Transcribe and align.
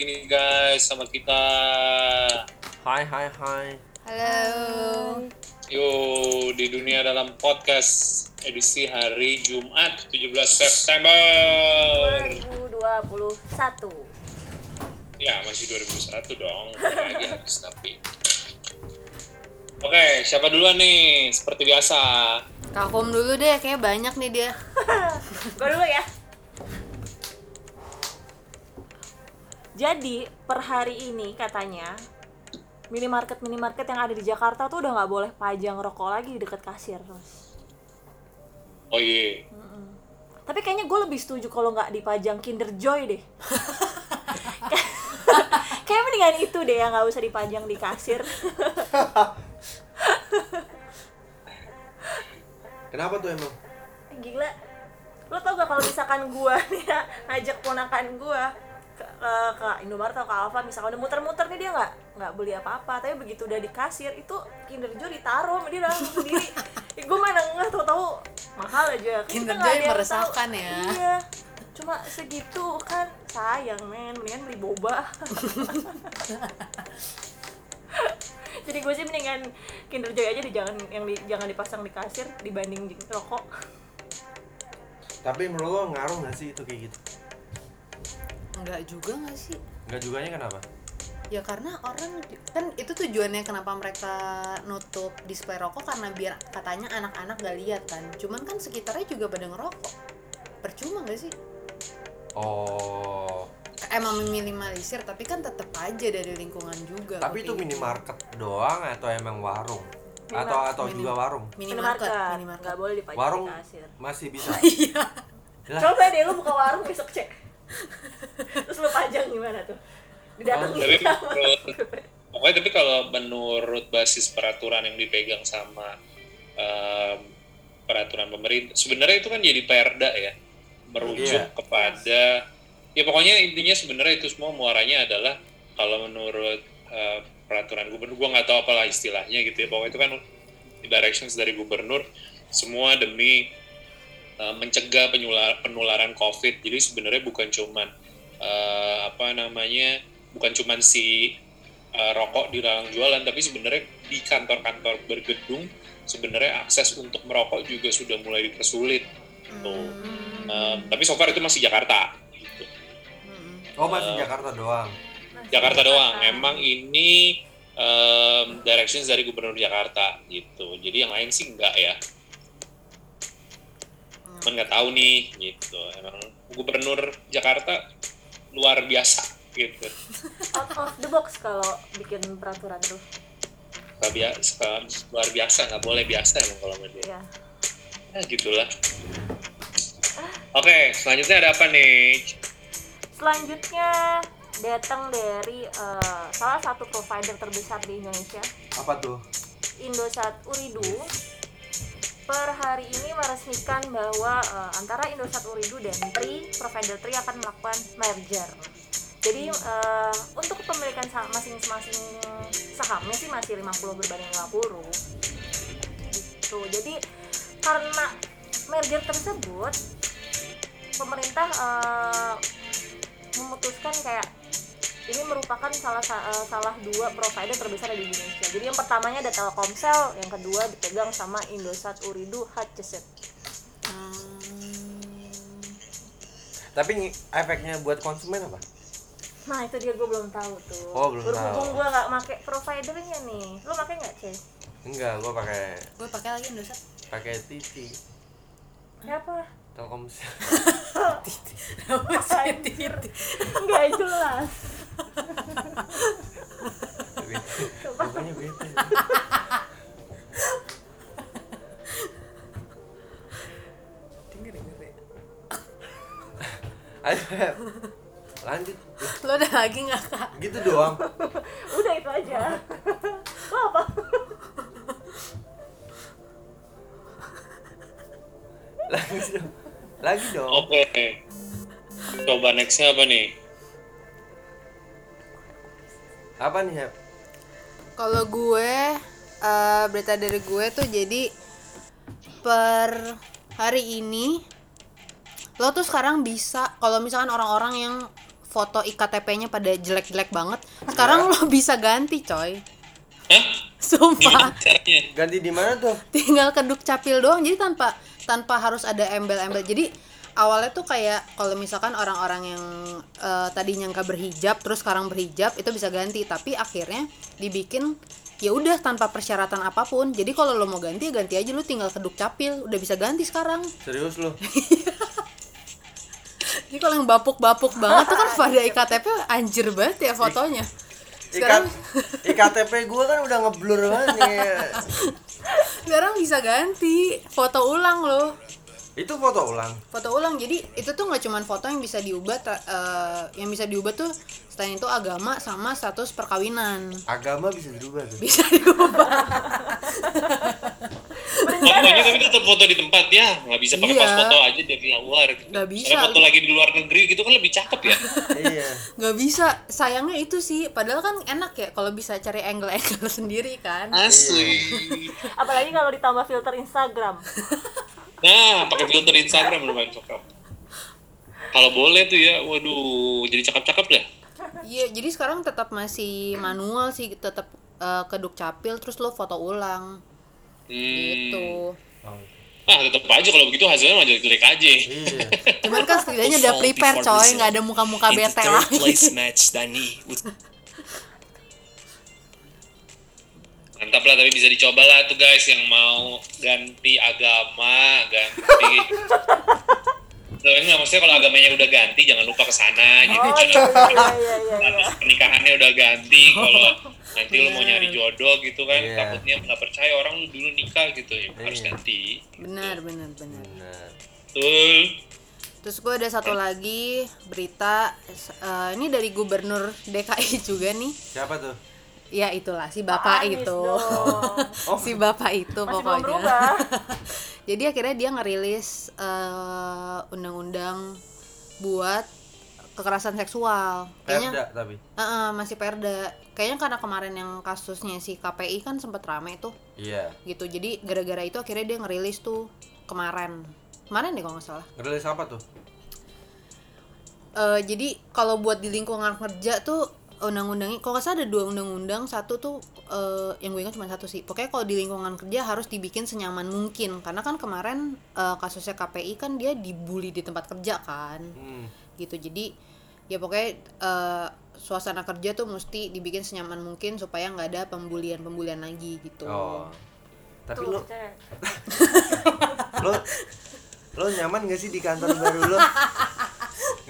lagi 0.00 0.16
nih 0.16 0.32
guys 0.32 0.88
sama 0.88 1.04
kita. 1.04 1.44
Hai 2.88 3.04
hai 3.04 3.28
hai. 3.36 3.76
Halo. 4.08 5.28
Yo, 5.68 5.92
di 6.56 6.72
dunia 6.72 7.04
dalam 7.04 7.36
podcast 7.36 8.32
edisi 8.48 8.88
hari 8.88 9.44
Jumat 9.44 10.08
17 10.08 10.32
September. 10.48 11.12
2021. 12.72 15.20
Ya, 15.20 15.44
masih 15.44 15.68
2001 15.68 16.32
dong. 16.32 16.72
Lagi 16.80 17.36
habis 17.36 17.60
tapi. 17.60 18.00
Oke, 19.84 20.24
siapa 20.24 20.48
duluan 20.48 20.80
nih? 20.80 21.28
Seperti 21.28 21.68
biasa. 21.68 22.00
Kakom 22.72 23.12
dulu 23.12 23.36
deh, 23.36 23.60
kayak 23.60 23.84
banyak 23.84 24.16
nih 24.16 24.30
dia. 24.32 24.56
Gue 25.60 25.68
dulu 25.68 25.84
ya. 25.84 26.19
Jadi 29.80 30.28
per 30.44 30.60
hari 30.60 31.08
ini 31.08 31.32
katanya 31.32 31.96
minimarket 32.92 33.40
minimarket 33.40 33.88
yang 33.88 33.96
ada 34.04 34.12
di 34.12 34.20
Jakarta 34.20 34.68
tuh 34.68 34.84
udah 34.84 34.92
nggak 34.92 35.08
boleh 35.08 35.32
pajang 35.40 35.80
rokok 35.80 36.12
lagi 36.12 36.36
di 36.36 36.40
dekat 36.44 36.60
kasir 36.60 37.00
terus. 37.00 37.56
Oh 38.92 39.00
iya. 39.00 39.48
Tapi 40.44 40.60
kayaknya 40.60 40.84
gue 40.84 40.98
lebih 41.08 41.16
setuju 41.16 41.48
kalau 41.48 41.72
nggak 41.72 41.96
dipajang 41.96 42.44
Kinder 42.44 42.68
Joy 42.76 43.08
deh. 43.08 43.22
Kayak 45.88 46.02
mendingan 46.04 46.36
itu 46.44 46.58
deh 46.60 46.76
yang 46.76 46.92
nggak 46.92 47.08
usah 47.08 47.24
dipajang 47.24 47.64
di 47.64 47.80
kasir. 47.80 48.20
Kenapa 52.92 53.16
tuh 53.16 53.32
emang? 53.32 53.54
Gila. 54.20 54.50
Lo 55.32 55.40
tau 55.40 55.56
gak 55.56 55.72
kalau 55.72 55.80
misalkan 55.80 56.28
gua 56.28 56.60
nih 56.74 56.84
ya 56.84 57.00
ngajak 57.32 57.64
ponakan 57.64 58.20
gua 58.20 58.52
ke, 59.00 59.06
eh, 59.24 59.50
ke 59.56 59.68
Indomaret 59.88 60.12
atau 60.12 60.28
ke 60.28 60.34
Alfa 60.36 60.60
misalkan 60.60 60.92
udah 60.92 61.00
muter-muter 61.00 61.48
nih 61.48 61.58
dia 61.64 61.70
nggak 61.72 61.90
nggak 62.20 62.32
beli 62.36 62.52
apa-apa. 62.52 63.00
Tapi 63.00 63.16
begitu 63.16 63.48
udah 63.48 63.56
di 63.56 63.70
kasir 63.72 64.12
itu 64.12 64.36
Kinder 64.68 64.92
Joy 64.92 65.16
ditaruh 65.16 65.64
dia 65.72 65.80
langsung 65.88 66.20
sendiri. 66.20 66.44
Eh, 66.98 67.06
gue 67.06 67.18
mana 67.22 67.38
nggak 67.54 67.70
tahu-tahu 67.70 68.18
mahal 68.58 68.92
aja. 68.92 69.22
Kan 69.24 69.30
Kinder 69.30 69.54
kita 69.56 69.62
nggak 69.62 69.64
Joy 69.64 69.72
ada 69.72 69.80
yang 69.80 69.94
meresahkan 69.94 70.48
tahu. 70.50 70.58
ya. 70.60 70.74
iya. 70.92 71.16
Cuma 71.70 71.94
segitu 72.04 72.66
kan 72.82 73.06
sayang 73.30 73.80
men. 73.88 74.12
Mendingan 74.18 74.42
beli 74.44 74.58
boba. 74.58 75.06
Jadi 78.66 78.78
gue 78.84 78.92
sih 78.92 79.04
mendingan 79.06 79.40
Kinder 79.88 80.10
Joy 80.12 80.26
aja 80.28 80.40
di 80.42 80.50
jangan 80.52 80.76
yang 80.92 81.06
di, 81.08 81.14
jangan 81.30 81.46
dipasang 81.48 81.80
di 81.86 81.94
kasir 81.94 82.26
dibanding 82.42 82.90
di 82.90 82.98
rokok. 83.08 83.46
Tapi 85.20 85.52
menurut 85.52 85.70
lo 85.70 85.82
ngaruh 85.92 86.26
gak 86.26 86.34
sih 86.36 86.52
itu 86.52 86.62
kayak 86.64 86.90
gitu? 86.90 86.98
Enggak 88.60 88.80
juga 88.84 89.12
gak 89.24 89.36
sih? 89.36 89.56
Enggak 89.88 90.00
juganya 90.04 90.30
kenapa? 90.36 90.58
Ya 91.30 91.40
karena 91.46 91.78
orang 91.86 92.20
kan 92.50 92.74
itu 92.74 92.90
tujuannya 92.90 93.46
kenapa 93.46 93.70
mereka 93.78 94.14
nutup 94.66 95.14
display 95.24 95.56
rokok 95.56 95.86
karena 95.86 96.10
biar 96.12 96.34
katanya 96.52 96.90
anak-anak 96.92 97.36
gak 97.40 97.56
lihat 97.56 97.82
kan. 97.88 98.02
Cuman 98.20 98.44
kan 98.44 98.60
sekitarnya 98.60 99.06
juga 99.08 99.32
pada 99.32 99.46
ngerokok. 99.48 99.94
Percuma 100.60 101.00
gak 101.08 101.18
sih? 101.24 101.32
Oh. 102.36 103.48
Emang 103.90 104.20
meminimalisir 104.22 105.00
tapi 105.02 105.24
kan 105.24 105.40
tetap 105.40 105.72
aja 105.80 106.08
dari 106.12 106.36
lingkungan 106.36 106.76
juga. 106.84 107.16
Tapi 107.16 107.42
itu 107.42 107.56
minimarket 107.56 108.18
doang 108.36 108.84
atau 108.84 109.08
emang 109.08 109.40
warung? 109.40 109.82
Atau 110.30 110.46
Minimarket. 110.46 110.70
atau 110.76 110.84
juga 110.94 111.10
warung? 111.16 111.44
Minimarket, 111.58 112.06
nggak 112.06 112.30
minimarket. 112.38 112.74
boleh 112.78 112.94
dipajang 113.02 113.18
Warung 113.18 113.46
di 113.50 113.54
kasir 113.56 113.82
masih 113.98 114.26
bisa. 114.30 114.52
Iya. 114.62 115.02
Lah, 115.70 115.80
coba 115.82 116.10
deh 116.10 116.22
lu 116.26 116.34
buka 116.38 116.52
warung 116.54 116.82
besok 116.82 117.10
cek 117.14 117.49
terus 118.66 118.78
lu 118.78 118.90
pajang 118.90 119.26
gimana 119.30 119.60
tuh 119.64 119.78
didatengin 120.40 120.80
Tapi 120.80 120.96
sama 121.04 121.28
menurut, 121.30 121.60
pokoknya 122.32 122.54
tapi 122.62 122.70
kalau 122.72 122.98
menurut 123.12 123.84
basis 123.92 124.32
peraturan 124.32 124.86
yang 124.88 124.96
dipegang 124.96 125.42
sama 125.44 125.98
em, 126.56 127.18
peraturan 127.84 128.30
pemerintah, 128.30 128.72
sebenarnya 128.78 129.16
itu 129.18 129.28
kan 129.28 129.40
jadi 129.42 129.60
perda 129.66 130.10
ya, 130.14 130.32
merujuk 130.94 131.42
Iya. 131.42 131.50
kepada 131.52 132.24
ya 132.90 133.02
pokoknya 133.06 133.34
intinya 133.50 133.74
sebenarnya 133.74 134.14
itu 134.22 134.30
semua 134.30 134.50
muaranya 134.54 135.06
adalah 135.06 135.38
kalau 135.74 136.06
menurut 136.06 136.62
eh, 136.90 137.18
peraturan 137.50 137.90
gubernur, 137.90 138.14
gua 138.18 138.28
nggak 138.38 138.46
tahu 138.46 138.58
apalah 138.62 138.86
istilahnya 138.86 139.42
gitu 139.46 139.66
ya, 139.66 139.68
pokoknya 139.70 139.90
itu 139.90 139.98
kan 139.98 140.10
directions 140.86 141.34
dari 141.34 141.52
gubernur 141.54 142.02
semua 142.50 142.94
demi 142.98 143.50
eh, 144.40 144.54
mencegah 144.56 145.12
penyular- 145.12 145.60
penularan 145.60 146.16
COVID. 146.16 146.64
Jadi 146.64 146.78
sebenarnya 146.80 147.20
bukan 147.20 147.52
cuman 147.52 147.88
eh, 148.40 148.98
apa 149.04 149.36
namanya 149.36 150.00
bukan 150.32 150.56
cuman 150.56 150.80
si 150.80 151.36
eh, 151.92 152.12
rokok 152.16 152.48
di 152.48 152.64
dalam 152.64 152.88
jualan, 152.88 153.20
tapi 153.20 153.40
sebenarnya 153.44 153.84
di 154.08 154.18
kantor-kantor 154.24 155.04
bergedung 155.04 155.68
sebenarnya 156.08 156.64
akses 156.66 156.96
untuk 156.98 157.22
merokok 157.28 157.62
juga 157.68 157.92
sudah 157.92 158.16
mulai 158.24 158.48
dipersulit. 158.48 159.04
Tuh. 159.60 159.92
Eh, 160.50 160.76
tapi 160.88 161.02
so 161.04 161.14
far 161.14 161.30
itu 161.30 161.38
masih 161.38 161.60
Jakarta. 161.62 162.16
Gitu. 162.34 162.64
Oh 163.78 163.86
masih 163.86 164.18
Jakarta 164.18 164.50
doang. 164.56 164.90
Jakarta 165.50 165.80
doang. 165.82 166.14
Emang 166.26 166.56
ini 166.58 167.42
em, 167.74 168.62
directions 168.62 169.08
dari 169.08 169.26
Gubernur 169.26 169.56
Jakarta 169.56 170.20
gitu. 170.30 170.78
Jadi 170.78 171.06
yang 171.06 171.12
lain 171.14 171.30
sih 171.34 171.54
enggak 171.54 171.74
ya. 171.74 171.94
Cuman 174.40 174.52
nggak 174.56 174.70
tahu 174.70 174.86
nih 174.90 175.16
gitu. 175.36 175.78
Emang 175.96 176.16
Gubernur 176.50 176.98
Jakarta 177.28 177.86
luar 178.50 178.82
biasa 178.82 179.22
gitu. 179.52 179.86
out 180.54 180.72
of 180.76 180.90
the 180.98 181.06
box 181.06 181.38
kalau 181.38 181.62
bikin 181.94 182.18
peraturan 182.36 182.78
tuh 182.80 182.98
Nggak 184.00 184.12
biasa, 184.12 184.66
luar 185.10 185.28
biasa 185.28 185.60
nggak 185.68 185.82
boleh 185.82 186.04
biasa 186.04 186.40
emang 186.40 186.58
kalau 186.58 186.74
sama 186.74 186.88
dia. 186.88 187.04
ya 187.08 187.20
Ya 188.10 188.20
gitulah. 188.26 188.66
Oke, 190.50 190.90
selanjutnya 190.92 191.36
ada 191.38 191.50
apa 191.52 191.70
nih? 191.70 192.18
selanjutnya 193.12 193.88
datang 194.58 195.12
dari 195.12 195.62
eh, 195.62 196.24
salah 196.32 196.56
satu 196.58 196.88
provider 196.88 197.36
terbesar 197.36 197.76
di 197.84 198.00
Indonesia 198.00 198.40
Apa 198.74 198.96
tuh? 198.96 199.20
Indosat 199.78 200.40
Uridu 200.44 200.80
per 202.30 202.54
hari 202.62 202.86
ini 202.86 203.10
meresmikan 203.18 203.82
bahwa 203.90 204.38
eh, 204.38 204.70
antara 204.78 205.10
Indosat 205.10 205.42
Uridu 205.50 205.82
dan 205.82 205.98
Tri, 206.14 206.46
provider 206.54 206.94
Tri 207.02 207.10
akan 207.18 207.42
melakukan 207.42 207.74
merger. 207.98 208.46
Jadi 209.18 209.50
eh, 209.50 210.14
untuk 210.38 210.62
saham 211.10 211.26
masing-masing 211.34 211.98
sahamnya 212.78 213.16
sih 213.18 213.26
masih 213.26 213.58
50 213.58 213.98
berbanding 213.98 214.30
50. 214.46 214.78
Gitu. 216.14 216.58
Jadi 216.70 216.94
karena 217.58 218.06
merger 218.70 219.02
tersebut 219.02 219.74
pemerintah 220.94 221.48
eh, 221.50 222.34
memutuskan 223.42 223.94
kayak 224.06 224.26
ini 225.10 225.22
merupakan 225.24 225.70
salah 225.70 226.00
sa- 226.00 226.24
eh, 226.24 226.44
salah 226.44 226.72
dua 226.80 227.10
provider 227.10 227.52
terbesar 227.52 227.90
di 227.90 228.04
Indonesia. 228.04 228.46
Jadi 228.48 228.62
yang 228.62 228.74
pertamanya 228.74 229.18
ada 229.20 229.30
Telkomsel, 229.30 230.16
yang 230.16 230.30
kedua 230.30 230.68
dipegang 230.68 231.10
sama 231.10 231.38
Indosat 231.48 232.00
Uridu 232.04 232.44
Hutchison. 232.48 233.02
Hmm. 233.84 234.38
Tapi 236.70 237.12
efeknya 237.12 237.76
buat 237.80 237.98
konsumen 237.98 238.40
apa? 238.40 238.56
Nah 239.42 239.62
itu 239.62 239.76
dia 239.76 239.90
gue 239.90 240.04
belum 240.04 240.30
tahu 240.30 240.54
tuh. 240.62 240.88
Oh, 240.92 241.10
belum 241.10 241.24
Berhubung 241.24 241.66
tahu. 241.66 241.74
gue 241.74 241.84
nggak 241.88 242.06
make 242.08 242.34
providernya 242.40 243.18
nih. 243.24 243.60
Lo 243.60 243.72
make 243.74 243.96
nggak 243.96 244.14
cek? 244.16 244.38
Enggak, 244.80 245.18
gua 245.18 245.34
pakai 245.34 245.76
Gue 245.92 246.08
pakai 246.08 246.28
lagi 246.32 246.48
Indosat. 246.48 246.78
pakai 247.10 247.36
TV. 247.42 247.90
Siapa? 249.00 249.32
Telkomsel. 249.72 250.28
Anjir. 252.40 252.92
Nggak 253.60 253.84
jelas. 253.92 254.48
Pokoknya 258.00 258.32
bete. 258.32 258.68
Denger 264.30 264.52
denger 264.56 264.76
ya. 264.80 264.92
Lanjut. 268.40 268.76
Lo 269.24 269.32
ada 269.36 269.48
lagi 269.52 269.78
nggak 269.84 270.02
kak? 270.08 270.28
Gitu 270.40 270.58
doang. 270.64 270.96
Udah 271.76 271.94
itu 271.96 272.08
aja. 272.08 272.56
Lo 273.52 273.58
apa? 273.68 273.82
Lagi 278.90 279.18
dong. 279.36 279.50
Lagi 280.00 280.26
dong. 280.34 280.50
Oke. 280.50 281.22
Coba 282.26 282.56
nextnya 282.56 282.90
apa 282.96 283.04
nih? 283.06 283.39
Apa 286.40 286.64
nih, 286.64 286.88
Heb? 286.88 286.92
Kalau 288.00 288.24
gue 288.24 288.72
eh, 289.44 289.84
berita 289.92 290.16
dari 290.16 290.40
gue 290.40 290.64
tuh 290.72 290.88
jadi 290.88 291.28
per 292.40 293.20
hari 293.60 294.00
ini 294.00 294.40
lo 295.60 295.68
tuh 295.76 295.84
sekarang 295.84 296.24
bisa 296.24 296.72
kalau 296.80 297.04
misalkan 297.04 297.28
orang-orang 297.28 297.74
yang 297.76 297.94
foto 298.48 298.80
iktp-nya 298.80 299.52
pada 299.52 299.76
jelek-jelek 299.76 300.32
banget 300.32 300.56
sekarang 300.88 301.28
lo 301.28 301.44
bisa 301.52 301.76
ganti 301.76 302.24
coy 302.24 302.56
Hah? 303.28 303.44
sumpah? 303.76 304.56
Ganti 305.12 305.38
di 305.44 305.52
mana 305.52 305.76
tuh? 305.76 305.92
tinggal 306.08 306.48
keduk 306.56 306.80
capil 306.80 307.20
doang 307.20 307.44
jadi 307.44 307.60
tanpa 307.60 307.92
tanpa 308.24 308.56
harus 308.56 308.88
ada 308.88 309.04
embel-embel 309.12 309.60
jadi 309.60 309.92
awalnya 310.38 310.70
tuh 310.70 310.86
kayak 310.86 311.22
kalau 311.34 311.54
misalkan 311.58 311.94
orang-orang 311.94 312.54
yang 312.54 312.64
eh, 313.18 313.48
tadi 313.54 313.78
nyangka 313.78 314.02
berhijab 314.06 314.58
terus 314.62 314.82
sekarang 314.82 315.10
berhijab 315.10 315.54
itu 315.58 315.70
bisa 315.70 315.88
ganti. 315.90 316.22
Tapi 316.26 316.54
akhirnya 316.54 317.06
dibikin 317.38 317.96
ya 318.40 318.54
udah 318.54 318.78
tanpa 318.80 319.10
persyaratan 319.10 319.62
apa 319.62 319.86
pun. 319.86 320.12
Jadi 320.14 320.30
kalau 320.34 320.54
lo 320.54 320.66
mau 320.66 320.78
ganti 320.78 321.10
ganti 321.10 321.34
aja. 321.38 321.50
Lo 321.50 321.62
tinggal 321.66 321.90
keduk 321.90 322.14
capil 322.14 322.66
udah 322.66 322.78
bisa 322.78 322.94
ganti 322.94 323.26
sekarang. 323.26 323.64
Serius 323.82 324.18
lu? 324.20 324.30
jadi 326.70 326.78
kalau 326.78 327.02
yang 327.02 327.08
bapuk-bapuk 327.08 327.74
banget 327.82 328.04
tuh 328.06 328.16
kan 328.18 328.28
pada 328.46 328.60
iktp 328.62 329.06
anjir 329.26 329.66
banget 329.74 330.10
ya 330.10 330.14
fotonya. 330.14 330.64
Sekarang 331.30 331.66
iktp 332.26 332.72
gue 332.90 333.04
kan 333.06 333.18
udah 333.22 333.38
ngeblur 333.46 333.80
banget 333.90 334.08
nih. 334.18 334.38
sekarang 335.84 336.12
bisa 336.14 336.38
ganti 336.38 337.18
foto 337.32 337.66
ulang 337.66 338.04
loh 338.04 338.36
Itu 339.00 339.16
foto 339.16 339.40
ulang. 339.48 339.72
foto 339.88 340.08
ulang 340.10 340.36
jadi 340.36 340.60
itu 340.74 340.90
tuh 340.90 341.04
nggak 341.04 341.22
cuman 341.22 341.42
foto 341.42 341.66
yang 341.66 341.80
bisa 341.80 341.98
diubah 341.98 342.36
eh, 342.44 343.22
yang 343.36 343.48
bisa 343.48 343.64
diubah 343.64 343.92
tuh 343.92 344.12
selain 344.46 344.76
itu 344.76 344.84
agama 344.84 345.40
sama 345.40 345.72
status 345.72 346.12
perkawinan 346.12 346.92
Agama 347.06 347.48
bisa 347.48 347.70
dirubah 347.70 348.04
tuh. 348.04 348.18
bisa 348.18 348.44
diubah 348.46 348.98
Pokoknya 351.60 352.02
tapi 352.02 352.18
tetap 352.18 352.42
foto 352.42 352.64
di 352.64 352.74
tempat 352.74 353.06
ya, 353.10 353.28
nggak 353.42 353.60
bisa 353.60 353.74
pakai 353.76 353.92
Iya. 353.92 354.02
pas 354.02 354.12
foto 354.18 354.36
aja 354.38 354.60
dari 354.62 354.88
luar. 354.98 355.28
Gitu. 355.30 355.48
Nggak 355.48 355.68
bisa. 355.68 355.88
Karena 355.90 356.04
foto 356.04 356.18
lagi 356.20 356.38
di 356.38 356.48
luar 356.50 356.68
negeri 356.72 357.00
gitu 357.06 357.20
kan 357.20 357.32
lebih 357.32 357.50
cakep 357.50 357.80
ya. 357.82 357.96
iya. 358.40 358.68
nggak 358.96 359.14
bisa 359.14 359.46
sayangnya 359.66 360.16
itu 360.16 360.38
sih 360.38 360.68
padahal 360.68 361.00
kan 361.00 361.16
enak 361.26 361.52
ya 361.54 361.68
kalau 361.70 361.90
bisa 361.90 362.16
cari 362.18 362.40
angle-angle 362.42 363.08
sendiri 363.18 363.56
kan 363.58 363.92
Asli. 363.92 364.60
apalagi 365.34 365.70
kalau 365.70 365.90
ditambah 365.90 366.24
filter 366.26 366.54
Instagram 366.56 367.16
Nah, 368.20 368.66
pakai 368.66 368.86
filter 368.86 369.14
Instagram 369.14 369.64
lumayan 369.64 369.90
cakep. 369.90 370.20
Kalau 371.50 371.70
boleh 371.70 372.04
tuh 372.04 372.14
ya, 372.14 372.40
waduh, 372.40 373.24
jadi 373.26 373.42
cakep-cakep 373.44 373.86
dah. 373.88 374.04
iya 374.62 374.86
jadi 374.86 375.08
sekarang 375.08 375.40
tetap 375.40 375.70
masih 375.70 376.36
manual 376.36 376.90
sih 376.90 377.08
tetap 377.10 377.48
eh, 377.76 378.04
keduk 378.06 378.34
capil 378.34 378.76
terus 378.76 378.96
lo 378.96 379.10
foto 379.10 379.36
ulang 379.36 380.02
Hmm. 380.64 380.76
gitu 380.76 381.74
Ah, 382.64 382.78
tetap 382.80 383.02
aja 383.04 383.28
kalau 383.28 383.46
begitu 383.46 383.64
hasilnya 383.64 383.96
mah 383.96 384.04
jelek-jelek 384.04 384.42
aja. 384.44 384.70
iya. 384.70 385.26
cuman 385.64 385.82
kan 385.82 385.98
setidaknya 385.98 386.36
udah 386.38 386.54
prepare 386.56 386.96
coy 387.00 387.28
nggak 387.32 387.50
ada 387.50 387.60
muka-muka 387.60 388.08
bete 388.10 388.30
third 388.36 388.54
lagi 388.54 388.78
place 388.78 389.10
match, 389.10 389.50
Dani 389.50 389.98
with 390.04 390.22
Mantap 393.90 394.06
lah, 394.06 394.22
tapi 394.22 394.30
bisa 394.30 394.46
dicoba 394.46 394.86
lah 394.86 395.02
tuh 395.02 395.18
guys 395.18 395.42
yang 395.50 395.66
mau 395.66 396.14
ganti 396.38 396.94
agama, 396.94 398.06
ganti. 398.06 398.70
Loh, 400.46 400.54
enggak, 400.54 400.78
maksudnya 400.78 401.02
kalau 401.02 401.14
agamanya 401.18 401.50
udah 401.58 401.66
ganti, 401.66 402.06
jangan 402.06 402.22
lupa 402.22 402.46
ke 402.46 402.54
sana 402.54 403.02
gitu. 403.02 403.18
oh 403.18 403.34
Jangan 403.34 403.50
iya 403.50 403.90
iya 403.90 404.06
iya 404.14 404.36
iya, 404.38 404.56
iya. 404.78 404.86
pernikahannya 404.94 405.52
udah 405.58 405.70
ganti 405.74 406.22
kalau 406.32 406.64
nanti 407.18 407.34
lu 407.34 407.48
mau 407.50 407.62
nyari 407.66 407.88
jodoh 407.90 408.34
gitu 408.38 408.62
kan 408.62 408.78
Iya. 408.78 408.94
takutnya 408.94 409.34
nggak 409.42 409.58
percaya 409.58 409.92
orang 409.98 410.14
lu 410.16 410.26
dulu 410.30 410.48
nikah 410.54 410.86
gitu 410.94 411.12
ya 411.12 411.28
harus 411.34 411.60
Iya. 411.60 411.66
ganti 411.74 412.00
benar 412.38 412.78
benar 412.78 413.10
benar 413.18 413.42
Benar. 413.42 413.88
betul 414.30 414.78
Terus 415.60 415.76
gue 415.76 415.92
ada 415.92 416.08
satu 416.08 416.32
lagi 416.32 417.04
berita 417.26 417.92
eh, 418.40 418.70
ini 418.78 418.86
dari 418.86 419.10
gubernur 419.10 419.74
DKI 419.84 420.40
juga 420.40 420.70
nih. 420.72 420.88
Siapa 420.94 421.36
tuh? 421.36 421.52
Ya 422.10 422.28
itulah 422.30 422.66
si 422.68 422.82
bapak 422.82 423.22
Anies 423.22 423.40
itu. 423.40 423.54
dong. 423.54 424.78
si 424.84 424.92
bapak 424.94 425.30
itu 425.32 425.60
Masih 425.62 425.74
pokoknya. 425.78 426.02
berubah. 426.02 426.50
Jadi 427.48 427.62
akhirnya 427.64 427.94
dia 427.96 428.10
ngerilis 428.10 428.68
eh, 428.94 429.98
undang-undang 430.10 430.98
buat 431.58 432.02
kekerasan 432.74 433.14
seksual. 433.14 433.86
Kayaknya 434.04 434.30
Perda 434.30 434.44
tapi. 434.52 434.74
Eh, 434.74 435.02
eh, 435.02 435.28
masih 435.30 435.54
perda. 435.54 435.96
Kayaknya 436.32 436.58
karena 436.58 436.78
kemarin 436.78 437.14
yang 437.14 437.30
kasusnya 437.40 437.98
si 437.98 438.16
KPI 438.16 438.58
kan 438.60 438.78
sempet 438.78 439.02
rame 439.02 439.36
tuh 439.36 439.54
Iya. 439.76 440.10
gitu. 440.24 440.44
Jadi 440.44 440.80
gara-gara 440.80 441.20
itu 441.20 441.36
akhirnya 441.36 441.64
dia 441.64 441.78
ngerilis 441.78 442.18
tuh 442.20 442.50
kemarin. 442.84 443.44
Kemarin 443.86 444.14
deh 444.14 444.22
kalau 444.22 444.34
nggak 444.34 444.46
salah. 444.46 444.66
Ngerilis 444.74 445.04
apa 445.04 445.22
tuh? 445.28 445.40
Eh, 447.30 447.60
jadi 447.62 447.94
kalau 448.10 448.42
buat 448.42 448.58
di 448.58 448.66
lingkungan 448.68 449.14
kerja 449.14 449.62
tuh 449.62 449.86
undang-undangnya 450.20 450.78
kalau 450.84 450.96
nggak 450.96 451.04
salah 451.04 451.16
ada 451.22 451.26
dua 451.26 451.48
undang-undang. 451.48 452.04
Satu 452.04 452.36
tuh 452.36 452.60
eh, 452.92 453.32
yang 453.40 453.56
gue 453.56 453.62
ingat 453.64 453.74
cuma 453.74 453.88
satu 453.88 454.04
sih. 454.04 454.20
Pokoknya 454.20 454.52
kalau 454.52 454.64
di 454.68 454.76
lingkungan 454.76 455.16
kerja 455.16 455.40
harus 455.48 455.66
dibikin 455.66 456.04
senyaman 456.04 456.48
mungkin. 456.48 457.00
Karena 457.00 457.24
kan 457.24 457.40
kemarin 457.40 457.96
eh, 458.14 458.36
kasusnya 458.36 458.76
KPI 458.76 459.16
kan 459.16 459.40
dia 459.40 459.56
dibully 459.56 460.12
di 460.12 460.20
tempat 460.20 460.46
kerja 460.48 460.80
kan. 460.84 461.20
Hmm. 461.24 461.66
gitu. 462.00 462.16
Jadi 462.16 462.56
ya 463.08 463.20
pokoknya 463.20 463.48
eh, 463.60 464.28
suasana 464.60 465.08
kerja 465.08 465.32
tuh 465.32 465.48
mesti 465.48 465.88
dibikin 465.88 466.20
senyaman 466.20 466.60
mungkin 466.60 467.00
supaya 467.00 467.32
nggak 467.32 467.48
ada 467.56 467.62
pembulian 467.72 468.20
pembulian 468.20 468.60
lagi 468.60 469.00
gitu. 469.00 469.24
Oh. 469.24 469.72
Tapi 470.44 470.60
Tuh, 470.60 470.72
lo 470.72 470.80
lo 472.84 472.92
lo 473.98 474.06
nyaman 474.06 474.46
gak 474.46 474.60
sih 474.60 474.70
di 474.70 474.78
kantor 474.78 475.16
baru 475.16 475.40
lo? 475.56 475.58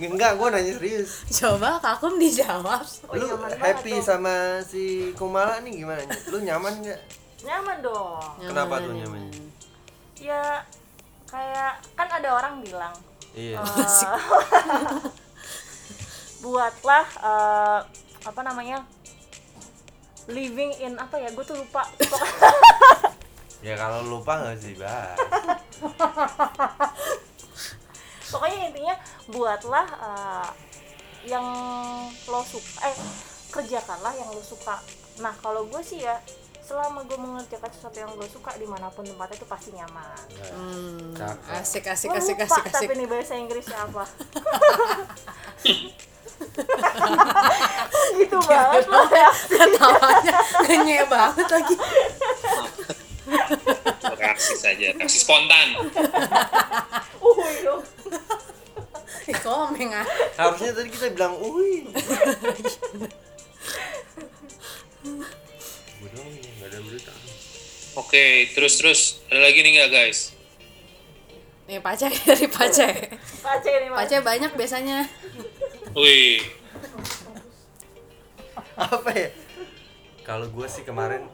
Enggak, 0.02 0.34
gue 0.34 0.46
nanya 0.48 0.72
serius. 0.74 1.10
coba 1.38 1.76
kakum 1.76 2.16
dijawab 2.16 2.80
Oh, 3.04 3.14
Lu 3.14 3.26
happy 3.54 3.94
tuh. 3.94 4.02
sama 4.02 4.58
si 4.62 5.12
Kumala 5.12 5.60
nih 5.60 5.78
gimana? 5.78 6.02
Lu 6.26 6.38
nyaman 6.38 6.80
gak? 6.80 6.98
nyaman 7.40 7.80
dong 7.80 8.20
Kenapa 8.38 8.74
Nyaman, 8.74 8.82
tuh 8.82 8.94
nyaman. 8.94 9.20
ya 10.16 10.66
kayak 11.24 11.72
kan 11.94 12.08
ada 12.10 12.28
orang 12.34 12.60
bilang 12.60 12.92
Iya. 13.32 13.56
eh, 13.56 13.64
buatlah 16.40 17.06
eh, 17.16 17.78
apa 18.20 18.40
namanya 18.42 18.84
living 20.26 20.70
in 20.78 20.94
apa 20.94 21.16
ya 21.16 21.28
gue 21.28 21.42
tuh 21.42 21.54
lupa 21.54 21.82
Ya 23.60 23.76
kalau 23.76 24.00
lupa 24.06 24.40
gak 24.42 24.56
sih, 24.56 24.72
bah. 24.72 25.12
pokoknya 28.30 28.58
intinya 28.70 28.94
buatlah 29.28 29.86
eh, 29.86 30.48
yang 31.28 31.44
lo 32.30 32.40
suka 32.46 32.88
eh 32.88 32.96
kerjakanlah 33.50 34.14
yang 34.16 34.30
lo 34.32 34.40
suka. 34.40 34.80
Nah 35.20 35.34
kalau 35.42 35.66
gue 35.68 35.82
sih 35.84 36.00
ya 36.00 36.16
selama 36.70 37.02
gue 37.02 37.18
mengerjakan 37.18 37.66
sesuatu 37.74 37.98
yang 37.98 38.14
gue 38.14 38.28
suka 38.30 38.54
di 38.54 38.62
mana 38.62 38.86
pun 38.94 39.02
tempatnya 39.02 39.36
itu 39.42 39.46
pasti 39.50 39.74
nyaman. 39.74 40.22
Hmm, 40.54 41.18
Cakep. 41.18 41.58
asik 41.58 41.84
asik 41.90 42.14
asik 42.14 42.38
lupa 42.38 42.46
asik 42.46 42.64
asik. 42.70 42.86
tapi 42.86 42.94
nih 42.94 43.06
bahasa 43.10 43.34
Inggrisnya 43.34 43.78
apa. 43.90 44.06
Gitu 48.16 48.38
banget 48.48 48.84
lo 48.88 49.02
ya. 49.12 49.30
Ketawanya 49.50 50.38
ngenye 50.64 51.04
banget 51.10 51.46
lagi. 51.50 51.74
Reaksi 54.20 54.54
saja 54.56 54.86
reaksi 54.94 55.18
spontan. 55.20 55.68
Ih, 57.20 57.99
komeng 59.38 59.94
ah. 59.94 60.06
Harusnya 60.34 60.74
tadi 60.74 60.88
kita 60.90 61.12
bilang, 61.14 61.38
berita. 66.90 67.12
oke 67.98 68.24
terus 68.56 68.74
terus. 68.80 69.00
Ada 69.30 69.40
lagi 69.40 69.58
nih 69.62 69.70
nggak 69.78 69.90
guys? 69.90 70.20
Nih 71.70 71.78
pace 71.78 72.10
dari 72.26 72.46
pace 72.56 72.88
pace 73.42 73.70
nih 73.70 73.90
mas. 73.92 73.98
Pace 74.06 74.16
banyak 74.24 74.52
biasanya. 74.58 75.06
Wih. 75.94 76.42
Apa 78.74 79.10
ya? 79.12 79.28
Kalau 80.26 80.46
gue 80.48 80.66
sih 80.66 80.82
kemarin 80.82 81.26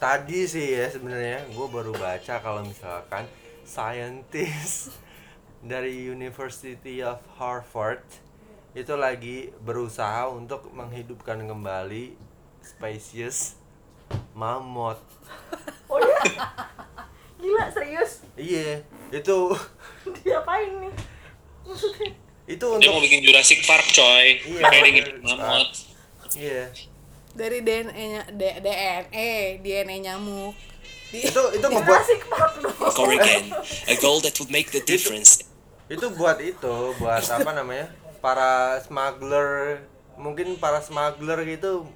tadi 0.00 0.48
sih 0.48 0.80
ya 0.80 0.88
sebenarnya 0.88 1.44
gue 1.52 1.66
baru 1.68 1.92
baca 1.92 2.40
kalau 2.40 2.64
misalkan 2.64 3.28
scientist 3.68 4.96
dari 5.60 6.08
University 6.08 7.04
of 7.04 7.20
Harvard 7.36 8.00
itu 8.72 8.94
lagi 8.94 9.50
berusaha 9.60 10.30
untuk 10.30 10.70
menghidupkan 10.72 11.42
kembali 11.44 12.14
spesies 12.64 13.58
mamut. 14.32 14.98
oh 15.90 15.98
ya 15.98 16.20
gila 17.40 17.66
serius? 17.72 18.24
Iya, 18.36 18.84
itu 19.10 19.38
diapain 20.22 20.70
nih? 20.80 20.92
Maksudnya? 21.66 22.10
Itu 22.50 22.66
dia 22.78 22.90
untuk 22.90 22.92
mau 22.98 23.02
bikin 23.04 23.20
Jurassic 23.22 23.62
Park 23.64 23.86
coy. 23.94 24.38
Iya, 24.42 24.62
makanya 24.64 24.90
dia 24.92 25.04
mamut 25.22 25.70
iya. 26.38 26.70
dari 27.34 27.58
DNA 27.62 28.04
nya 28.10 28.22
D- 28.30 28.58
DNA 28.62 29.30
DNA 29.62 29.96
nyamuk 30.10 30.54
Di- 31.10 31.26
Itu 31.26 31.42
itu 31.54 31.66
ngebuat 31.66 31.86
Jurassic 31.86 32.22
Park 32.30 32.52
dong 32.62 32.76
Corrigan, 32.94 33.50
a 33.92 33.96
goal 33.98 34.22
that 34.22 34.38
would 34.38 34.50
make 34.50 34.70
the 34.70 34.82
difference. 34.82 35.42
itu 35.42 35.49
buat 35.90 36.38
itu 36.38 36.74
buat 36.96 37.24
apa 37.36 37.50
namanya 37.50 37.90
para 38.18 38.78
smuggler 38.80 39.82
mungkin 40.14 40.54
para 40.54 40.78
smuggler 40.78 41.42
gitu 41.44 41.88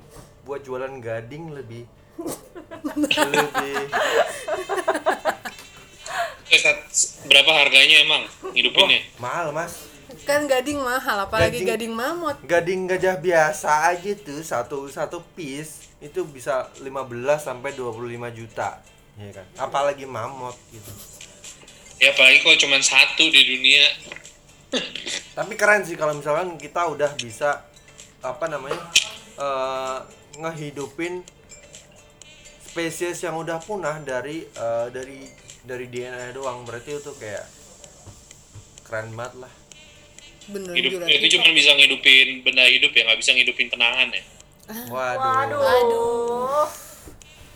buat 0.42 0.60
jualan 0.60 0.90
gading 0.98 1.52
lebih. 1.52 1.84
Lebih 2.84 3.76
Eh, 6.46 6.60
berapa 7.26 7.50
harganya 7.50 7.98
emang 7.98 8.22
hidupinnya? 8.54 9.02
mahal 9.18 9.50
mas. 9.50 9.90
Kan 10.22 10.46
gading 10.46 10.78
mahal 10.78 11.18
apalagi 11.20 11.58
Gading- 11.58 11.90
gading 11.90 11.92
mamut. 11.92 12.36
gading 12.44 12.86
gajah 12.86 13.18
biasa 13.18 13.90
aja 13.90 14.12
tuh 14.14 14.38
satu 14.38 14.86
satu 14.86 15.18
piece 15.34 15.90
itu 15.98 16.22
bisa 16.22 16.70
15 16.78 16.86
sampai 17.42 17.74
25 17.74 17.98
juta 18.30 18.78
ya 19.16 19.30
kan? 19.32 19.46
Apalagi 19.58 20.06
mamut 20.06 20.54
gitu 20.70 20.92
Ya 22.04 22.12
apalagi 22.12 22.44
kalau 22.44 22.56
cuma 22.60 22.76
satu 22.84 23.24
di 23.32 23.40
dunia. 23.48 23.88
tapi 25.38 25.56
keren 25.56 25.86
sih 25.86 25.96
kalau 25.96 26.12
misalkan 26.12 26.60
kita 26.60 26.84
udah 26.84 27.16
bisa 27.16 27.64
apa 28.20 28.44
namanya 28.50 28.76
eh, 29.40 29.98
ngehidupin 30.36 31.22
spesies 32.60 33.22
yang 33.24 33.38
udah 33.40 33.56
punah 33.62 34.02
dari 34.04 34.44
eh, 34.44 34.86
dari 34.92 35.24
dari 35.64 35.86
DNA 35.88 36.34
doang 36.36 36.66
berarti 36.68 36.98
itu 37.00 37.12
kayak 37.16 37.46
keren 38.84 39.14
banget 39.16 39.48
lah 39.48 39.52
bener 40.50 40.76
Hidup 40.76 41.00
juga 41.00 41.06
itu 41.08 41.26
cuma 41.40 41.48
bisa 41.56 41.70
ngidupin 41.72 42.28
benda 42.44 42.68
hidup 42.68 42.92
ya, 42.92 43.08
nggak 43.08 43.20
bisa 43.24 43.30
ngidupin 43.32 43.72
kenangan 43.72 44.12
ya. 44.12 44.22
waduh, 44.92 45.24
Waduh. 45.24 45.62
Aduh. 45.64 46.66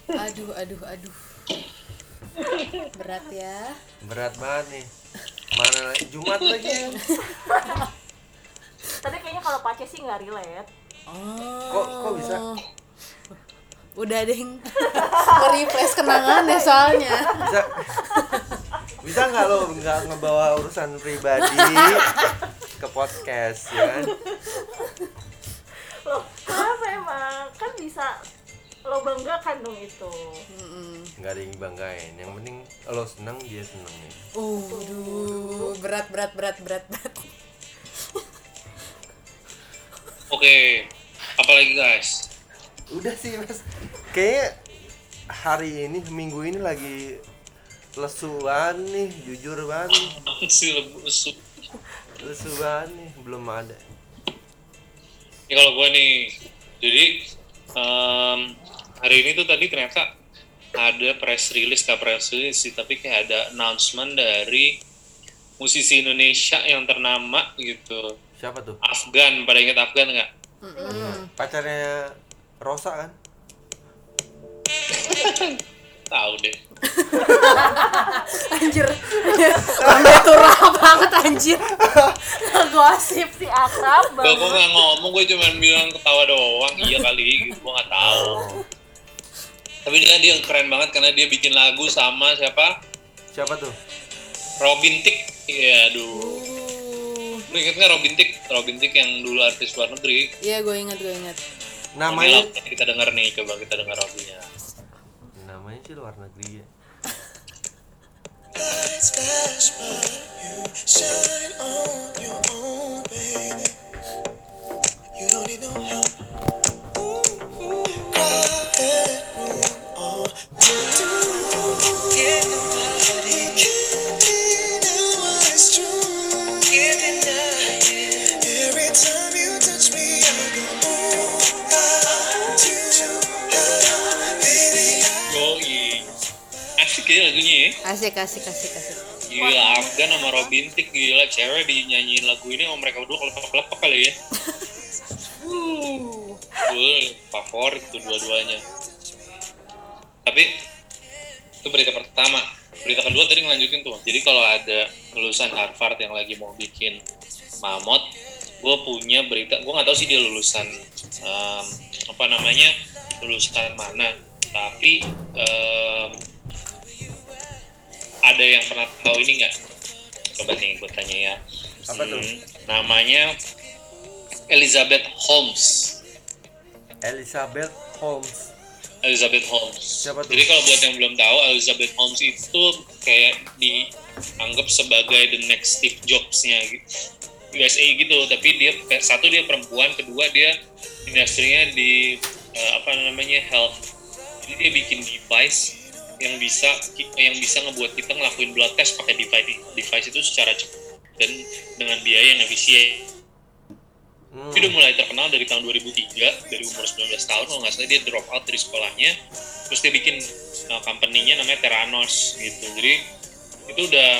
aduh 0.08 0.50
aduh 0.56 0.80
aduh 0.88 1.27
berat 2.98 3.24
ya. 3.30 3.58
Berat 4.06 4.34
banget 4.38 4.66
nih. 4.72 4.84
Mana 5.56 5.78
lagi? 5.90 6.04
Jumat 6.12 6.40
lagi. 6.40 6.70
Kan 6.70 6.92
Tadi 8.98 9.16
kayaknya 9.20 9.42
kalau 9.42 9.60
pace 9.62 9.84
sih 9.86 10.00
nggak 10.02 10.18
relate. 10.26 10.70
oh. 11.06 11.70
Kok 11.70 11.84
kok 11.86 12.12
bisa? 12.18 12.36
Udah 13.94 14.20
deh. 14.22 14.38
Nge-refresh 14.38 15.94
kenangan 15.94 16.46
ya 16.46 16.58
soalnya. 16.58 17.14
Bisa. 17.42 17.60
Bisa 19.02 19.22
nggak 19.24 19.44
lo 19.48 19.58
nggak 19.72 19.98
ngebawa 20.12 20.60
urusan 20.60 21.00
pribadi 21.00 21.56
ke 22.78 22.86
podcast 22.92 23.72
ya 23.72 23.88
kan 23.88 24.04
Loh, 26.04 26.22
kenapa 26.44 26.84
emang? 26.92 27.44
Kan 27.56 27.72
bisa 27.74 28.20
lo 28.88 29.04
banggakan 29.04 29.60
dong 29.60 29.76
itu. 29.76 30.12
nggak 31.20 31.32
ada 31.36 31.40
yang 31.44 31.54
banggain 31.60 32.12
yang 32.16 32.30
penting 32.32 32.56
lo 32.88 33.04
seneng 33.04 33.36
dia 33.44 33.60
seneng 33.60 33.92
nih 34.00 34.12
uh 34.32 35.76
berat 35.76 36.08
berat 36.08 36.32
berat 36.32 36.56
berat 36.64 36.84
berat 36.88 37.14
Oke, 40.28 40.84
apalagi 41.36 41.72
guys? 41.72 42.28
udah 42.88 43.12
sih 43.12 43.36
mas 43.36 43.60
kayaknya 44.16 44.56
hari 45.28 45.84
ini 45.84 46.00
minggu 46.08 46.40
ini 46.40 46.56
lagi 46.56 47.20
lesuan 47.92 48.80
nih 48.88 49.12
jujur 49.28 49.68
banget 49.68 49.92
lebu 50.72 51.04
lesu. 51.04 51.36
lesuan 52.24 52.88
nih 52.96 53.10
belum 53.20 53.44
ada 53.44 53.76
Ya 55.48 55.56
kalau 55.56 55.80
gue 55.80 55.88
nih, 55.88 56.12
jadi 56.76 57.04
em, 57.72 58.40
hari 58.98 59.16
ini 59.22 59.30
tuh 59.32 59.46
tadi 59.46 59.66
ternyata 59.66 60.14
ada 60.70 61.10
press 61.16 61.50
release, 61.50 61.82
gak 61.82 61.98
press 61.98 62.30
release 62.30 62.60
sih, 62.60 62.72
tapi 62.72 62.98
kayak 62.98 63.26
ada 63.26 63.38
announcement 63.50 64.12
dari 64.12 64.78
musisi 65.56 66.00
Indonesia 66.00 66.60
yang 66.62 66.84
ternama 66.84 67.56
gitu. 67.56 68.14
siapa 68.38 68.62
tuh 68.62 68.78
Afgan, 68.78 69.42
pada 69.42 69.58
ingat 69.58 69.78
Afgan 69.80 70.08
nggak? 70.08 70.30
pacarnya 71.34 72.10
Rosa 72.58 72.90
kan 72.96 73.10
Tahu 76.08 76.32
deh. 76.40 76.56
anjir 78.54 78.86
lambe 79.84 80.14
turah 80.24 80.58
banget 80.72 81.10
anjir 81.20 81.58
Ngegosip 82.48 83.28
si 83.36 83.44
akrab 83.44 84.08
Gue 84.14 84.24
banget. 84.24 84.40
nggak 84.40 84.68
ngomong, 84.72 85.10
gue 85.12 85.24
cuma 85.28 85.46
bilang 85.58 85.88
ketawa 85.92 86.22
doang. 86.24 86.74
Iya 86.78 86.98
kali, 87.02 87.22
gitu. 87.44 87.60
gue 87.60 87.72
nggak 87.74 87.90
tahu. 87.92 88.26
Tapi 89.88 90.04
dia 90.04 90.20
dia 90.20 90.36
keren 90.44 90.68
banget 90.68 90.92
karena 90.92 91.16
dia 91.16 91.32
bikin 91.32 91.56
lagu 91.56 91.88
sama 91.88 92.36
siapa? 92.36 92.76
siapa 93.32 93.56
tuh 93.56 93.72
Robin 94.60 95.00
Tick. 95.00 95.16
Iya, 95.48 95.88
aduh. 95.88 97.40
Lu 97.48 97.56
inget 97.56 97.72
nggak 97.72 97.96
Robin 97.96 98.12
Tick? 98.12 98.36
Robin 98.52 98.76
Tick 98.76 98.92
yang 98.92 99.24
dulu 99.24 99.40
artis 99.40 99.72
luar 99.80 99.88
negeri. 99.88 100.28
iya 100.44 100.60
gue 100.60 100.76
ingat 100.76 101.00
gue 101.00 101.08
ingat 101.08 101.36
namanya 101.96 102.44
Ini 102.52 102.68
kita 102.68 102.84
dengar 102.84 103.16
nih, 103.16 103.32
coba 103.32 103.56
kita 103.56 103.80
dengar 103.80 103.96
lagunya. 103.96 104.36
namanya 105.48 105.80
sih 105.80 105.96
luar 105.96 106.12
negeri 106.20 106.60
ya 106.60 106.66
Shine 110.84 111.54
on 111.64 112.12
your 112.20 112.36
own, 112.52 113.00
baby. 113.08 113.72
You 115.16 115.26
don't 115.32 115.48
need 115.48 115.64
no 115.64 115.72
help. 115.80 116.12
Ooh, 116.98 117.24
Asik 120.68 120.84
ya 137.08 137.32
ya. 137.32 137.72
asik 137.88 138.12
asik 138.20 138.44
asik 138.44 138.72
asik 138.76 138.96
Gila, 139.32 139.80
Afgan 139.80 140.12
sama 140.12 140.28
Robin 140.36 140.68
Tick 140.76 140.92
gila 140.92 141.24
cewek 141.32 141.64
dinyanyiin 141.64 142.28
lagu 142.28 142.44
ini 142.52 142.68
sama 142.68 142.84
mereka 142.84 143.00
berdua 143.00 143.16
kelepek-kelepek 143.24 143.78
kali 143.80 144.00
ya. 144.04 144.12
Gue 146.68 147.16
favorit 147.32 147.80
tuh 147.88 148.04
dua-duanya. 148.04 148.77
Tapi 150.28 150.44
itu 151.56 151.68
berita 151.72 151.96
pertama. 151.96 152.36
Berita 152.84 153.00
kedua 153.00 153.24
tadi 153.24 153.40
ngelanjutin 153.48 153.80
tuh. 153.80 153.96
Jadi 154.04 154.20
kalau 154.20 154.44
ada 154.44 154.84
lulusan 155.16 155.48
Harvard 155.56 155.96
yang 155.96 156.12
lagi 156.12 156.36
mau 156.36 156.52
bikin 156.52 157.00
mamot, 157.64 158.12
gue 158.60 158.76
punya 158.84 159.24
berita. 159.24 159.56
Gue 159.64 159.72
nggak 159.72 159.88
tahu 159.88 159.96
sih 159.96 160.04
dia 160.04 160.20
lulusan 160.20 160.68
em, 161.24 161.64
apa 162.12 162.24
namanya 162.28 162.68
lulusan 163.24 163.72
mana. 163.72 164.12
Tapi 164.52 165.00
em, 165.32 166.10
ada 168.20 168.44
yang 168.44 168.64
pernah 168.68 168.84
tahu 169.00 169.16
ini 169.24 169.32
nggak? 169.40 169.54
Coba 170.44 170.52
nih 170.60 170.76
gue 170.76 170.90
tanya 170.92 171.16
ya. 171.16 171.34
Apa 171.88 172.04
tuh? 172.04 172.20
Hmm, 172.20 172.36
namanya 172.68 173.32
Elizabeth 174.52 175.08
Holmes. 175.16 175.96
Elizabeth 177.00 177.72
Holmes 177.96 178.57
Elizabeth 179.02 179.46
Holmes. 179.46 179.78
Siapa 179.78 180.26
tuh? 180.26 180.34
Jadi 180.34 180.42
kalau 180.48 180.62
buat 180.66 180.80
yang 180.82 180.94
belum 180.98 181.14
tahu, 181.14 181.36
Elizabeth 181.54 181.92
Holmes 181.94 182.20
itu 182.22 182.64
kayak 183.06 183.34
dianggap 183.62 184.66
sebagai 184.66 185.22
the 185.30 185.40
next 185.46 185.78
Steve 185.78 185.98
Jobs-nya 186.04 186.58
gitu. 186.66 186.86
USA 187.48 187.80
gitu, 187.80 188.16
tapi 188.28 188.48
dia 188.60 188.72
satu 189.00 189.24
dia 189.30 189.40
perempuan, 189.48 189.88
kedua 189.96 190.28
dia 190.36 190.52
industrinya 191.08 191.72
di 191.72 192.20
eh, 192.52 192.70
apa 192.76 192.90
namanya 193.08 193.40
health. 193.48 193.96
Jadi 194.44 194.52
dia 194.60 194.70
bikin 194.74 195.00
device 195.00 195.78
yang 196.18 196.36
bisa 196.42 196.68
yang 197.14 197.34
bisa 197.38 197.62
ngebuat 197.62 197.94
kita 197.94 198.10
ngelakuin 198.10 198.50
blood 198.52 198.74
test 198.74 198.98
pakai 198.98 199.14
device 199.14 199.54
device 199.78 200.06
itu 200.10 200.20
secara 200.20 200.50
cepat 200.58 200.98
dan 201.18 201.30
dengan 201.78 201.98
biaya 202.02 202.36
yang 202.36 202.40
efisien. 202.46 203.06
Hmm. 204.28 204.52
Tapi 204.52 204.60
udah 204.60 204.72
mulai 204.76 204.92
terkenal 204.92 205.26
dari 205.32 205.48
tahun 205.48 205.64
2003, 205.64 206.52
dari 206.52 206.64
umur 206.68 206.84
19 206.84 207.16
tahun 207.16 207.44
kalau 207.48 207.60
nggak 207.64 207.72
salah 207.72 207.88
dia 207.88 208.00
drop 208.04 208.26
out 208.28 208.44
dari 208.44 208.58
sekolahnya, 208.60 209.10
terus 209.72 209.80
dia 209.80 209.92
bikin 209.92 210.16
uh, 210.68 210.80
company-nya 210.84 211.40
namanya 211.40 211.64
Terranos 211.64 212.36
gitu. 212.36 212.66
Jadi 212.76 212.94
itu 213.72 213.80
udah 213.88 214.12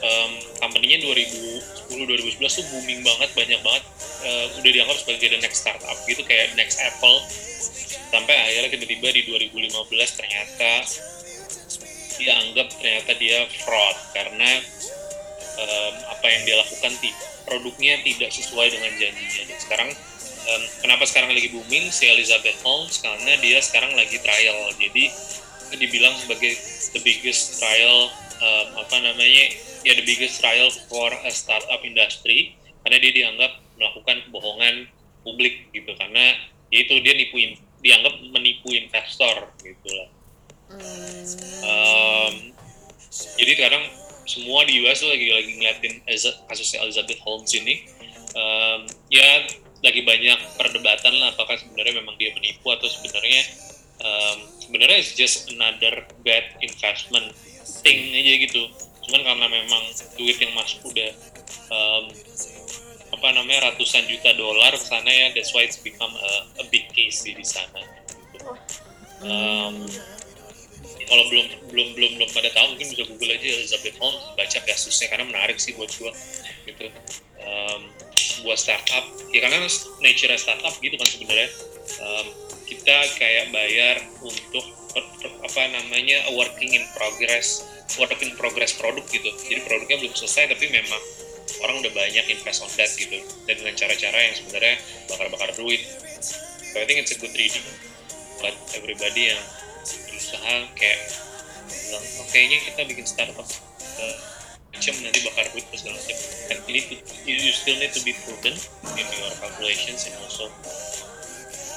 um, 0.00 0.32
company-nya 0.60 1.04
2010-2011 1.04 2.48
tuh 2.48 2.64
booming 2.72 3.00
banget, 3.04 3.28
banyak 3.36 3.60
banget, 3.60 3.84
uh, 4.24 4.46
udah 4.56 4.70
dianggap 4.72 4.96
sebagai 5.04 5.28
the 5.36 5.40
next 5.44 5.60
startup 5.60 5.96
gitu, 6.08 6.24
kayak 6.24 6.56
next 6.56 6.80
Apple. 6.80 7.20
Sampai 8.08 8.32
akhirnya 8.32 8.72
tiba-tiba 8.72 9.08
di 9.12 9.22
2015 9.28 10.16
ternyata 10.16 10.72
dia 12.16 12.32
anggap 12.40 12.72
ternyata 12.80 13.12
dia 13.20 13.44
fraud 13.60 13.96
karena 14.16 14.50
um, 15.56 15.94
apa 16.12 16.26
yang 16.28 16.42
dia 16.44 16.56
lakukan 16.60 16.92
produknya 17.48 18.00
tidak 18.04 18.30
sesuai 18.32 18.68
dengan 18.72 18.92
janjinya. 18.96 19.42
Dan 19.48 19.58
sekarang 19.58 19.90
um, 20.46 20.62
kenapa 20.84 21.04
sekarang 21.08 21.30
lagi 21.32 21.48
booming 21.52 21.88
si 21.90 22.06
Elizabeth 22.06 22.58
Holmes 22.62 23.00
karena 23.00 23.32
dia 23.40 23.58
sekarang 23.60 23.92
lagi 23.96 24.20
trial. 24.20 24.72
Jadi 24.76 25.10
dibilang 25.76 26.14
sebagai 26.22 26.54
the 26.94 27.00
biggest 27.02 27.58
trial 27.58 28.08
um, 28.38 28.68
apa 28.78 28.96
namanya 29.02 29.44
ya 29.82 29.92
the 29.98 30.06
biggest 30.06 30.38
trial 30.38 30.70
for 30.86 31.10
a 31.10 31.32
startup 31.34 31.82
industry 31.82 32.54
karena 32.86 33.02
dia 33.02 33.12
dianggap 33.12 33.52
melakukan 33.76 34.22
kebohongan 34.30 34.74
publik 35.26 35.66
gitu 35.74 35.90
karena 35.98 36.38
ya 36.70 36.78
itu 36.86 37.02
dia 37.02 37.14
nipu 37.18 37.36
in- 37.42 37.58
dianggap 37.82 38.14
menipu 38.30 38.70
investor 38.72 39.50
gitu 39.62 39.88
lah. 39.90 40.08
Um, 41.62 42.34
jadi 43.38 43.52
sekarang 43.54 43.84
semua 44.26 44.66
di 44.66 44.82
US 44.84 45.00
tuh 45.00 45.10
lagi 45.10 45.30
lagi 45.30 45.50
ngeliatin 45.56 46.02
kasusnya 46.50 46.82
Elizabeth 46.82 47.22
Holmes 47.22 47.50
ini. 47.54 47.86
Um, 48.36 48.84
ya 49.08 49.48
lagi 49.80 50.02
banyak 50.02 50.38
perdebatan 50.60 51.14
lah 51.16 51.32
apakah 51.32 51.56
sebenarnya 51.56 52.04
memang 52.04 52.18
dia 52.20 52.34
menipu 52.36 52.68
atau 52.68 52.84
sebenarnya 52.84 53.42
um, 54.02 54.38
sebenarnya 54.60 54.98
it's 55.00 55.14
just 55.16 55.48
another 55.48 56.04
bad 56.26 56.44
investment 56.60 57.32
thing 57.80 58.12
aja 58.12 58.34
gitu. 58.44 58.62
Cuman 59.06 59.22
karena 59.22 59.46
memang 59.46 59.82
duit 60.18 60.36
yang 60.42 60.52
masuk 60.58 60.90
udah 60.90 61.10
um, 61.70 62.04
apa 63.16 63.26
namanya 63.32 63.72
ratusan 63.72 64.04
juta 64.10 64.34
dolar 64.34 64.74
ke 64.74 64.82
sana 64.82 65.08
ya 65.08 65.30
that's 65.32 65.54
why 65.54 65.62
it's 65.62 65.78
become 65.80 66.12
a, 66.12 66.32
a 66.60 66.64
big 66.68 66.90
case 66.92 67.22
di 67.24 67.46
sana. 67.46 67.80
Gitu. 68.34 68.50
Um, 69.24 69.86
kalau 71.06 71.24
belum 71.30 71.46
belum 71.70 71.88
belum 71.94 72.10
belum 72.18 72.30
pada 72.34 72.50
tahu 72.52 72.74
mungkin 72.74 72.86
bisa 72.90 73.02
google 73.06 73.30
aja 73.30 73.46
Elizabeth 73.46 73.96
Holmes 74.02 74.22
baca 74.34 74.58
kasusnya 74.66 75.06
karena 75.10 75.24
menarik 75.26 75.58
sih 75.58 75.72
buat 75.78 75.90
gua 75.98 76.12
gitu. 76.66 76.86
Um, 77.46 77.80
buat 78.42 78.58
startup 78.58 79.06
ya 79.30 79.38
karena 79.46 79.64
nature 80.02 80.34
startup 80.36 80.74
gitu 80.82 80.94
kan 80.98 81.08
sebenarnya. 81.08 81.48
Um, 82.02 82.26
kita 82.66 82.96
kayak 83.14 83.54
bayar 83.54 84.02
untuk 84.18 84.66
per- 84.90 85.12
per- 85.22 85.38
apa 85.46 85.62
namanya 85.70 86.26
working 86.34 86.74
in 86.74 86.82
progress 86.98 87.62
work 87.94 88.18
in 88.18 88.34
progress 88.34 88.74
produk 88.74 89.06
gitu. 89.06 89.30
Jadi 89.46 89.62
produknya 89.62 89.96
belum 90.02 90.14
selesai 90.18 90.50
tapi 90.50 90.66
memang 90.74 91.02
orang 91.62 91.78
udah 91.86 91.92
banyak 91.94 92.24
invest 92.26 92.66
on 92.66 92.70
that 92.74 92.90
gitu. 92.98 93.22
Dan 93.46 93.54
dengan 93.62 93.74
cara-cara 93.78 94.18
yang 94.18 94.34
sebenarnya 94.34 94.76
bakar-bakar 95.06 95.50
duit. 95.54 95.86
So 96.74 96.82
I 96.82 96.84
think 96.84 97.06
it's 97.06 97.14
a 97.14 97.18
good 97.22 97.32
reading 97.38 97.62
buat 98.42 98.52
everybody 98.76 99.32
yang 99.32 99.40
berusaha 100.26 100.54
kayak 100.74 101.00
bilang 101.70 102.04
oh, 102.18 102.26
kayaknya 102.34 102.58
kita 102.66 102.80
bikin 102.90 103.06
startup 103.06 103.46
uh, 103.46 104.16
macam 104.74 104.94
nanti 105.06 105.18
bakar 105.22 105.46
duit 105.54 105.64
terus 105.70 105.80
segala 105.86 105.96
macam 106.02 106.18
and 106.50 106.58
you, 106.66 106.72
need 106.74 106.86
to, 106.90 106.96
you, 107.30 107.52
still 107.54 107.78
need 107.78 107.94
to 107.94 108.02
be 108.02 108.12
prudent 108.26 108.58
in 108.98 109.06
your 109.06 109.32
calculations 109.38 110.10
and 110.10 110.14
also 110.18 110.50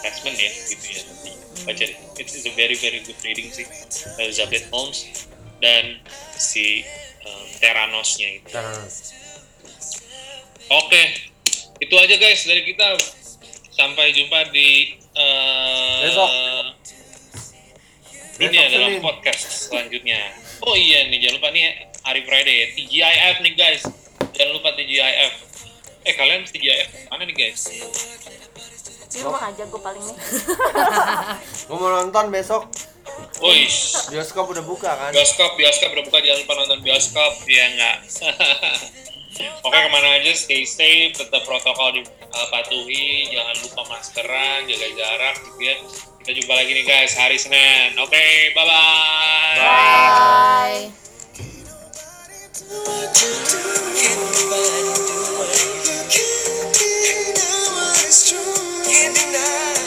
investment 0.02 0.38
ya 0.42 0.52
gitu 0.66 0.86
ya 0.90 1.02
nanti 1.06 1.32
baca 1.62 1.84
deh 1.86 1.98
it's, 2.18 2.34
it's 2.34 2.48
a 2.50 2.54
very 2.58 2.74
very 2.82 3.06
good 3.06 3.20
reading 3.22 3.54
sih 3.54 3.70
Elizabeth 4.18 4.66
Holmes 4.74 5.30
dan 5.62 6.02
si 6.34 6.82
um, 7.22 7.46
Theranosnya 7.62 8.42
itu 8.42 8.50
Terus. 8.50 9.14
Oke, 10.70 11.02
itu 11.82 11.96
aja 11.98 12.16
guys 12.22 12.46
dari 12.46 12.62
kita. 12.62 12.94
Sampai 13.74 14.14
jumpa 14.14 14.54
di 14.54 14.94
eh, 15.18 15.98
Besok. 16.06 16.30
Ini 18.40 18.56
Besok 18.56 18.68
adalah 18.72 18.90
Senin. 18.90 19.04
podcast 19.04 19.42
selanjutnya. 19.68 20.22
Oh 20.64 20.76
iya 20.76 21.12
nih, 21.12 21.20
jangan 21.20 21.36
lupa 21.44 21.50
nih 21.52 21.64
hari 22.08 22.22
Friday 22.24 22.56
ya. 22.56 22.68
TGIF 22.72 23.36
nih 23.44 23.54
guys. 23.60 23.84
Jangan 24.32 24.52
lupa 24.56 24.70
TGIF. 24.80 25.34
Eh 26.08 26.14
kalian 26.16 26.48
TGIF 26.48 26.90
mana 27.12 27.28
nih 27.28 27.36
guys? 27.36 27.62
di 29.10 29.26
rumah 29.26 29.42
aja 29.42 29.66
gue 29.66 29.82
paling 29.82 30.06
nih 30.06 30.18
Gue 31.68 31.78
mau 31.82 31.90
nonton 31.90 32.30
besok 32.30 32.70
Wih, 33.42 33.66
bioskop 34.14 34.54
udah 34.54 34.62
buka 34.62 34.92
kan? 34.94 35.10
bioskop, 35.10 35.58
bioskop 35.58 35.90
udah 35.98 36.06
buka 36.06 36.22
jangan 36.22 36.40
lupa 36.46 36.54
nonton 36.62 36.80
bioskop 36.86 37.34
ya 37.50 37.66
nggak. 37.74 37.98
Oke 39.66 39.78
ke 39.80 39.90
mana 39.90 40.20
aja 40.20 40.30
stay 40.36 40.62
safe, 40.68 41.16
tetap 41.16 41.42
protokol 41.48 41.96
dipatuhi, 41.96 43.32
jangan 43.34 43.56
lupa 43.66 43.82
maskeran, 43.88 44.68
jaga 44.68 44.88
jarak 44.94 45.36
gitu 45.42 45.62
ya. 45.64 45.76
Kita 46.30 46.46
jumpa 46.46 46.62
lagi 46.62 46.78
nih 46.78 46.86
guys 46.86 47.18
hari 47.18 47.42
Senin. 47.42 47.98
Oke, 47.98 48.14
okay, 48.14 48.54
bye-bye. 48.54 48.70
Bye. 49.58 49.66
-bye. 49.66 50.94
bye. 50.94 50.94
Can't 58.86 59.14
deny 59.18 59.79